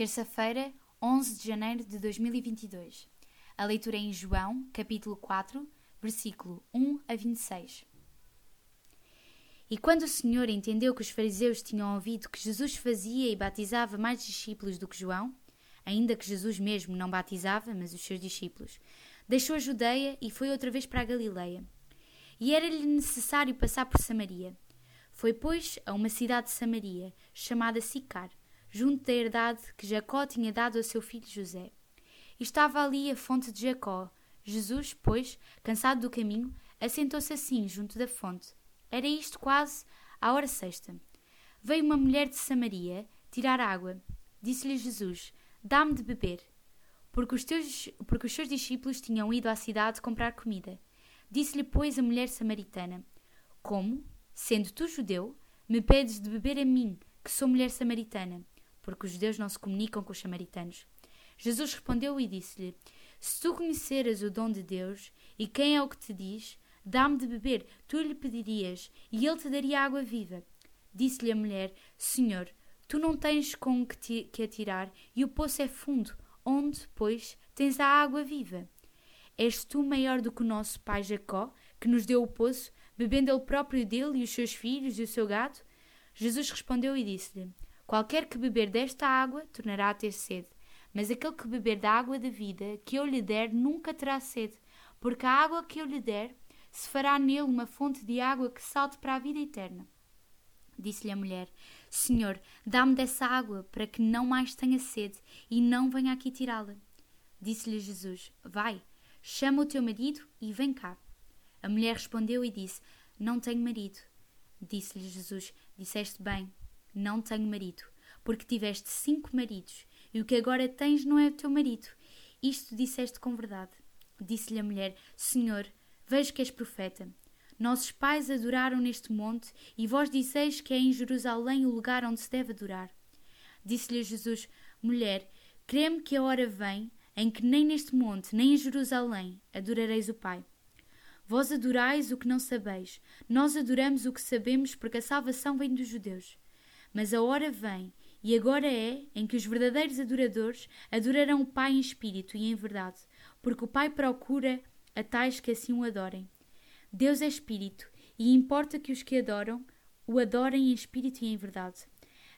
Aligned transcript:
terça-feira, 0.00 0.72
11 1.02 1.38
de 1.38 1.46
janeiro 1.46 1.84
de 1.84 1.98
2022. 1.98 3.06
A 3.54 3.66
leitura 3.66 3.98
é 3.98 4.00
em 4.00 4.14
João, 4.14 4.66
capítulo 4.72 5.14
4, 5.14 5.68
versículo 6.00 6.64
1 6.72 7.00
a 7.06 7.14
26. 7.14 7.84
E 9.68 9.76
quando 9.76 10.04
o 10.04 10.08
Senhor 10.08 10.48
entendeu 10.48 10.94
que 10.94 11.02
os 11.02 11.10
fariseus 11.10 11.62
tinham 11.62 11.96
ouvido 11.96 12.30
que 12.30 12.40
Jesus 12.40 12.76
fazia 12.76 13.30
e 13.30 13.36
batizava 13.36 13.98
mais 13.98 14.24
discípulos 14.24 14.78
do 14.78 14.88
que 14.88 14.96
João, 14.96 15.34
ainda 15.84 16.16
que 16.16 16.26
Jesus 16.26 16.58
mesmo 16.58 16.96
não 16.96 17.10
batizava, 17.10 17.74
mas 17.74 17.92
os 17.92 18.00
seus 18.00 18.18
discípulos, 18.18 18.80
deixou 19.28 19.54
a 19.54 19.58
Judeia 19.58 20.16
e 20.18 20.30
foi 20.30 20.48
outra 20.48 20.70
vez 20.70 20.86
para 20.86 21.02
a 21.02 21.04
Galileia. 21.04 21.62
E 22.40 22.54
era-lhe 22.54 22.86
necessário 22.86 23.54
passar 23.54 23.84
por 23.84 24.00
Samaria. 24.00 24.56
Foi, 25.12 25.34
pois, 25.34 25.78
a 25.84 25.92
uma 25.92 26.08
cidade 26.08 26.46
de 26.46 26.54
Samaria, 26.54 27.12
chamada 27.34 27.82
Sicar, 27.82 28.30
junto 28.70 29.04
da 29.04 29.12
herdade 29.12 29.62
que 29.76 29.86
Jacó 29.86 30.26
tinha 30.26 30.52
dado 30.52 30.78
a 30.78 30.82
seu 30.82 31.02
filho 31.02 31.26
José. 31.26 31.70
E 32.38 32.42
estava 32.42 32.82
ali 32.82 33.10
a 33.10 33.16
fonte 33.16 33.52
de 33.52 33.62
Jacó. 33.62 34.10
Jesus, 34.42 34.94
pois, 34.94 35.38
cansado 35.62 36.02
do 36.02 36.10
caminho, 36.10 36.54
assentou-se 36.80 37.32
assim 37.32 37.68
junto 37.68 37.98
da 37.98 38.08
fonte. 38.08 38.54
Era 38.90 39.06
isto 39.06 39.38
quase 39.38 39.84
à 40.20 40.32
hora 40.32 40.46
sexta. 40.46 40.94
Veio 41.62 41.84
uma 41.84 41.96
mulher 41.96 42.28
de 42.28 42.36
Samaria 42.36 43.06
tirar 43.30 43.60
água. 43.60 44.02
Disse-lhe 44.40 44.78
Jesus: 44.78 45.32
Dá-me 45.62 45.94
de 45.94 46.02
beber. 46.02 46.40
Porque 47.12 47.34
os, 47.34 47.44
teus, 47.44 47.88
porque 48.06 48.26
os 48.26 48.32
seus 48.32 48.48
discípulos 48.48 49.00
tinham 49.00 49.32
ido 49.32 49.48
à 49.48 49.56
cidade 49.56 50.00
comprar 50.00 50.32
comida. 50.32 50.78
Disse-lhe, 51.30 51.64
pois, 51.64 51.98
a 51.98 52.02
mulher 52.02 52.28
samaritana: 52.28 53.04
Como, 53.62 54.04
sendo 54.32 54.72
tu 54.72 54.88
judeu, 54.88 55.36
me 55.68 55.80
pedes 55.80 56.20
de 56.20 56.30
beber 56.30 56.58
a 56.58 56.64
mim, 56.64 56.98
que 57.22 57.30
sou 57.30 57.46
mulher 57.46 57.70
samaritana? 57.70 58.44
Porque 58.82 59.06
os 59.06 59.12
judeus 59.12 59.38
não 59.38 59.48
se 59.48 59.58
comunicam 59.58 60.02
com 60.02 60.12
os 60.12 60.18
samaritanos. 60.18 60.86
Jesus 61.36 61.74
respondeu 61.74 62.20
e 62.20 62.26
disse-lhe: 62.26 62.76
Se 63.18 63.40
tu 63.40 63.54
conheceras 63.54 64.22
o 64.22 64.30
dom 64.30 64.50
de 64.50 64.62
Deus 64.62 65.12
e 65.38 65.46
quem 65.46 65.76
é 65.76 65.82
o 65.82 65.88
que 65.88 65.98
te 65.98 66.12
diz, 66.12 66.58
Dá-me 66.84 67.18
de 67.18 67.26
beber, 67.26 67.66
tu 67.86 68.00
lhe 68.00 68.14
pedirias, 68.14 68.90
e 69.12 69.26
ele 69.26 69.36
te 69.36 69.50
daria 69.50 69.80
água 69.80 70.02
viva. 70.02 70.42
Disse-lhe 70.94 71.30
a 71.30 71.36
mulher: 71.36 71.72
Senhor, 71.96 72.48
tu 72.88 72.98
não 72.98 73.16
tens 73.16 73.54
com 73.54 73.86
que, 73.86 74.24
que 74.24 74.42
atirar, 74.42 74.90
e 75.14 75.24
o 75.24 75.28
poço 75.28 75.62
é 75.62 75.68
fundo. 75.68 76.16
Onde, 76.44 76.88
pois, 76.94 77.36
tens 77.54 77.78
a 77.78 77.86
água 77.86 78.24
viva? 78.24 78.68
És 79.36 79.64
tu 79.64 79.82
maior 79.82 80.20
do 80.20 80.32
que 80.32 80.42
o 80.42 80.46
nosso 80.46 80.80
pai 80.80 81.02
Jacó, 81.02 81.52
que 81.78 81.86
nos 81.86 82.06
deu 82.06 82.22
o 82.22 82.26
poço, 82.26 82.72
bebendo 82.96 83.30
ele 83.30 83.40
próprio 83.40 83.86
dele 83.86 84.18
e 84.18 84.22
os 84.24 84.30
seus 84.30 84.54
filhos 84.54 84.98
e 84.98 85.02
o 85.02 85.06
seu 85.06 85.26
gado? 85.26 85.60
Jesus 86.14 86.50
respondeu 86.50 86.96
e 86.96 87.04
disse-lhe: 87.04 87.52
Qualquer 87.90 88.26
que 88.26 88.38
beber 88.38 88.70
desta 88.70 89.04
água 89.04 89.44
tornará 89.52 89.90
a 89.90 89.94
ter 89.94 90.12
sede, 90.12 90.46
mas 90.94 91.10
aquele 91.10 91.34
que 91.34 91.48
beber 91.48 91.74
da 91.74 91.90
água 91.90 92.20
da 92.20 92.30
vida 92.30 92.78
que 92.84 92.94
eu 92.94 93.04
lhe 93.04 93.20
der 93.20 93.52
nunca 93.52 93.92
terá 93.92 94.20
sede, 94.20 94.54
porque 95.00 95.26
a 95.26 95.32
água 95.32 95.64
que 95.64 95.80
eu 95.80 95.86
lhe 95.86 96.00
der 96.00 96.32
se 96.70 96.88
fará 96.88 97.18
nele 97.18 97.42
uma 97.42 97.66
fonte 97.66 98.04
de 98.04 98.20
água 98.20 98.48
que 98.48 98.62
salte 98.62 98.96
para 98.98 99.16
a 99.16 99.18
vida 99.18 99.40
eterna. 99.40 99.88
Disse-lhe 100.78 101.10
a 101.10 101.16
mulher: 101.16 101.48
Senhor, 101.90 102.40
dá-me 102.64 102.94
dessa 102.94 103.26
água 103.26 103.64
para 103.72 103.88
que 103.88 104.00
não 104.00 104.24
mais 104.24 104.54
tenha 104.54 104.78
sede 104.78 105.18
e 105.50 105.60
não 105.60 105.90
venha 105.90 106.12
aqui 106.12 106.30
tirá-la. 106.30 106.76
Disse-lhe 107.42 107.80
Jesus: 107.80 108.30
Vai, 108.44 108.80
chama 109.20 109.62
o 109.62 109.66
teu 109.66 109.82
marido 109.82 110.20
e 110.40 110.52
vem 110.52 110.72
cá. 110.72 110.96
A 111.60 111.68
mulher 111.68 111.94
respondeu 111.94 112.44
e 112.44 112.52
disse: 112.52 112.80
Não 113.18 113.40
tenho 113.40 113.60
marido. 113.60 113.98
Disse-lhe 114.62 115.08
Jesus: 115.08 115.52
Disseste 115.76 116.22
bem, 116.22 116.48
não 116.94 117.20
tenho 117.20 117.46
marido, 117.46 117.82
porque 118.24 118.44
tiveste 118.44 118.88
cinco 118.88 119.30
maridos, 119.34 119.86
e 120.12 120.20
o 120.20 120.24
que 120.24 120.36
agora 120.36 120.68
tens 120.68 121.04
não 121.04 121.18
é 121.18 121.28
o 121.28 121.32
teu 121.32 121.50
marido. 121.50 121.88
Isto 122.42 122.74
disseste 122.74 123.20
com 123.20 123.36
verdade. 123.36 123.72
Disse-lhe 124.20 124.58
a 124.60 124.64
mulher: 124.64 124.96
Senhor, 125.16 125.66
Vejo 126.10 126.34
que 126.34 126.42
és 126.42 126.50
profeta. 126.50 127.08
Nossos 127.56 127.92
pais 127.92 128.28
adoraram 128.28 128.78
neste 128.78 129.12
monte, 129.12 129.52
e 129.78 129.86
vós 129.86 130.10
disseis 130.10 130.60
que 130.60 130.74
é 130.74 130.76
em 130.76 130.92
Jerusalém 130.92 131.64
o 131.64 131.70
lugar 131.70 132.04
onde 132.04 132.18
se 132.18 132.28
deve 132.28 132.50
adorar. 132.50 132.90
Disse-lhe 133.64 134.02
Jesus: 134.02 134.48
Mulher, 134.82 135.30
crê-me 135.68 136.02
que 136.02 136.16
a 136.16 136.22
hora 136.24 136.48
vem 136.48 136.90
em 137.16 137.30
que 137.30 137.46
nem 137.46 137.64
neste 137.64 137.94
monte, 137.94 138.34
nem 138.34 138.54
em 138.54 138.56
Jerusalém 138.56 139.40
adorareis 139.54 140.08
o 140.08 140.14
Pai. 140.14 140.44
Vós 141.28 141.52
adorais 141.52 142.10
o 142.10 142.16
que 142.16 142.26
não 142.26 142.40
sabeis, 142.40 143.00
nós 143.28 143.56
adoramos 143.56 144.04
o 144.04 144.12
que 144.12 144.20
sabemos, 144.20 144.74
porque 144.74 144.98
a 144.98 145.02
salvação 145.02 145.56
vem 145.56 145.72
dos 145.72 145.86
judeus. 145.86 146.36
Mas 146.92 147.14
a 147.14 147.22
hora 147.22 147.50
vem, 147.50 147.92
e 148.22 148.36
agora 148.36 148.66
é, 148.66 149.04
em 149.14 149.26
que 149.26 149.36
os 149.36 149.46
verdadeiros 149.46 149.98
adoradores 149.98 150.68
adorarão 150.90 151.42
o 151.42 151.46
Pai 151.46 151.72
em 151.72 151.80
espírito 151.80 152.36
e 152.36 152.50
em 152.50 152.54
verdade, 152.54 153.00
porque 153.40 153.64
o 153.64 153.68
Pai 153.68 153.88
procura 153.88 154.60
a 154.94 155.02
tais 155.02 155.40
que 155.40 155.52
assim 155.52 155.72
o 155.72 155.84
adorem. 155.84 156.28
Deus 156.92 157.22
é 157.22 157.26
espírito, 157.26 157.90
e 158.18 158.34
importa 158.34 158.78
que 158.78 158.92
os 158.92 159.02
que 159.02 159.18
adoram 159.18 159.64
o 160.06 160.18
adorem 160.18 160.70
em 160.70 160.74
espírito 160.74 161.22
e 161.22 161.28
em 161.28 161.36
verdade. 161.36 161.86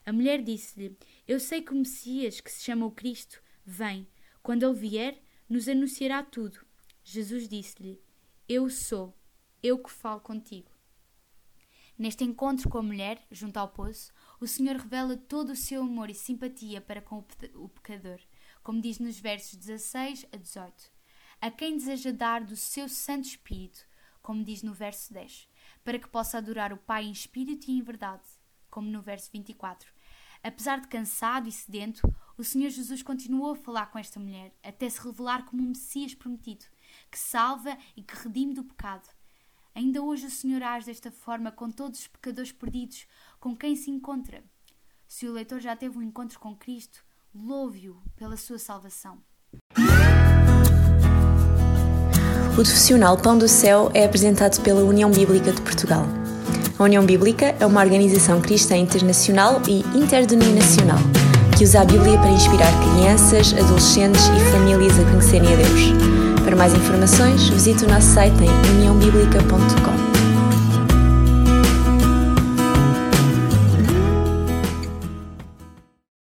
A 0.05 0.13
mulher 0.13 0.41
disse-lhe: 0.41 0.97
Eu 1.27 1.39
sei 1.39 1.61
que 1.61 1.71
o 1.71 1.75
Messias, 1.75 2.39
que 2.39 2.51
se 2.51 2.63
chama 2.63 2.85
o 2.85 2.91
Cristo, 2.91 3.41
vem. 3.65 4.07
Quando 4.41 4.63
ele 4.65 4.75
vier, 4.75 5.21
nos 5.49 5.67
anunciará 5.67 6.21
tudo. 6.21 6.59
Jesus 7.03 7.47
disse-lhe: 7.47 8.01
Eu 8.47 8.69
sou, 8.69 9.17
eu 9.61 9.79
que 9.79 9.89
falo 9.89 10.21
contigo. 10.21 10.72
Neste 11.97 12.23
encontro 12.23 12.69
com 12.69 12.79
a 12.79 12.83
mulher, 12.83 13.25
junto 13.31 13.57
ao 13.57 13.67
poço, 13.67 14.11
o 14.39 14.47
Senhor 14.47 14.75
revela 14.75 15.15
todo 15.15 15.51
o 15.51 15.55
seu 15.55 15.81
amor 15.81 16.09
e 16.09 16.15
simpatia 16.15 16.81
para 16.81 17.01
com 17.01 17.23
o 17.55 17.69
pecador, 17.69 18.19
como 18.63 18.81
diz 18.81 18.99
nos 18.99 19.19
versos 19.19 19.55
16 19.55 20.25
a 20.31 20.37
18 20.37 20.93
a 21.43 21.51
quem 21.51 21.75
deseja 21.75 22.09
dar 22.13 22.41
do 22.41 22.55
seu 22.55 22.87
Santo 22.87 23.25
Espírito, 23.25 23.85
como 24.21 24.45
diz 24.45 24.63
no 24.63 24.73
verso 24.73 25.13
10, 25.13 25.49
para 25.83 25.99
que 25.99 26.07
possa 26.07 26.37
adorar 26.37 26.71
o 26.71 26.77
Pai 26.77 27.03
em 27.03 27.11
espírito 27.11 27.69
e 27.69 27.77
em 27.77 27.81
verdade, 27.81 28.23
como 28.69 28.89
no 28.89 29.01
verso 29.01 29.29
24. 29.29 29.91
Apesar 30.41 30.79
de 30.79 30.87
cansado 30.87 31.49
e 31.49 31.51
sedento, 31.51 32.01
o 32.37 32.45
Senhor 32.45 32.69
Jesus 32.69 33.03
continuou 33.03 33.51
a 33.51 33.55
falar 33.57 33.87
com 33.87 33.99
esta 33.99 34.21
mulher, 34.21 34.55
até 34.63 34.89
se 34.89 35.01
revelar 35.01 35.43
como 35.43 35.61
um 35.61 35.67
Messias 35.67 36.15
prometido, 36.15 36.63
que 37.11 37.19
salva 37.19 37.77
e 37.93 38.01
que 38.01 38.15
redime 38.15 38.53
do 38.53 38.63
pecado. 38.63 39.09
Ainda 39.75 40.03
hoje 40.03 40.27
o 40.27 40.29
Senhor 40.29 40.61
age 40.61 40.85
desta 40.85 41.11
forma 41.11 41.51
com 41.51 41.69
todos 41.71 42.01
os 42.01 42.07
pecadores 42.07 42.51
perdidos 42.51 43.07
com 43.39 43.55
quem 43.55 43.75
se 43.75 43.89
encontra. 43.89 44.43
Se 45.07 45.27
o 45.27 45.33
leitor 45.33 45.59
já 45.59 45.75
teve 45.75 45.97
um 45.97 46.01
encontro 46.01 46.39
com 46.39 46.55
Cristo, 46.55 46.99
louve-o 47.33 47.99
pela 48.15 48.37
sua 48.37 48.59
salvação. 48.59 49.17
O 52.51 52.55
profissional 52.55 53.17
Pão 53.17 53.35
do 53.35 53.47
Céu 53.47 53.89
é 53.95 54.05
apresentado 54.05 54.61
pela 54.61 54.83
União 54.83 55.09
Bíblica 55.09 55.51
de 55.51 55.61
Portugal. 55.61 56.05
A 56.77 56.83
União 56.83 57.03
Bíblica 57.03 57.47
é 57.59 57.65
uma 57.65 57.81
organização 57.81 58.39
cristã 58.41 58.77
internacional 58.77 59.59
e 59.67 59.79
interdenominacional 59.97 60.99
que 61.57 61.63
usa 61.63 61.81
a 61.81 61.85
Bíblia 61.85 62.17
para 62.19 62.29
inspirar 62.29 62.71
crianças, 62.93 63.53
adolescentes 63.53 64.21
e 64.25 64.51
famílias 64.51 64.99
a 64.99 65.03
conhecerem 65.03 65.53
a 65.53 65.55
Deus. 65.55 66.22
Para 66.53 66.59
mais 66.69 66.75
informações, 66.75 67.49
visite 67.49 67.83
o 67.83 67.87
nosso 67.87 68.13
site 68.13 68.43
em 68.43 68.75
uniãobíblica.com. 68.75 70.12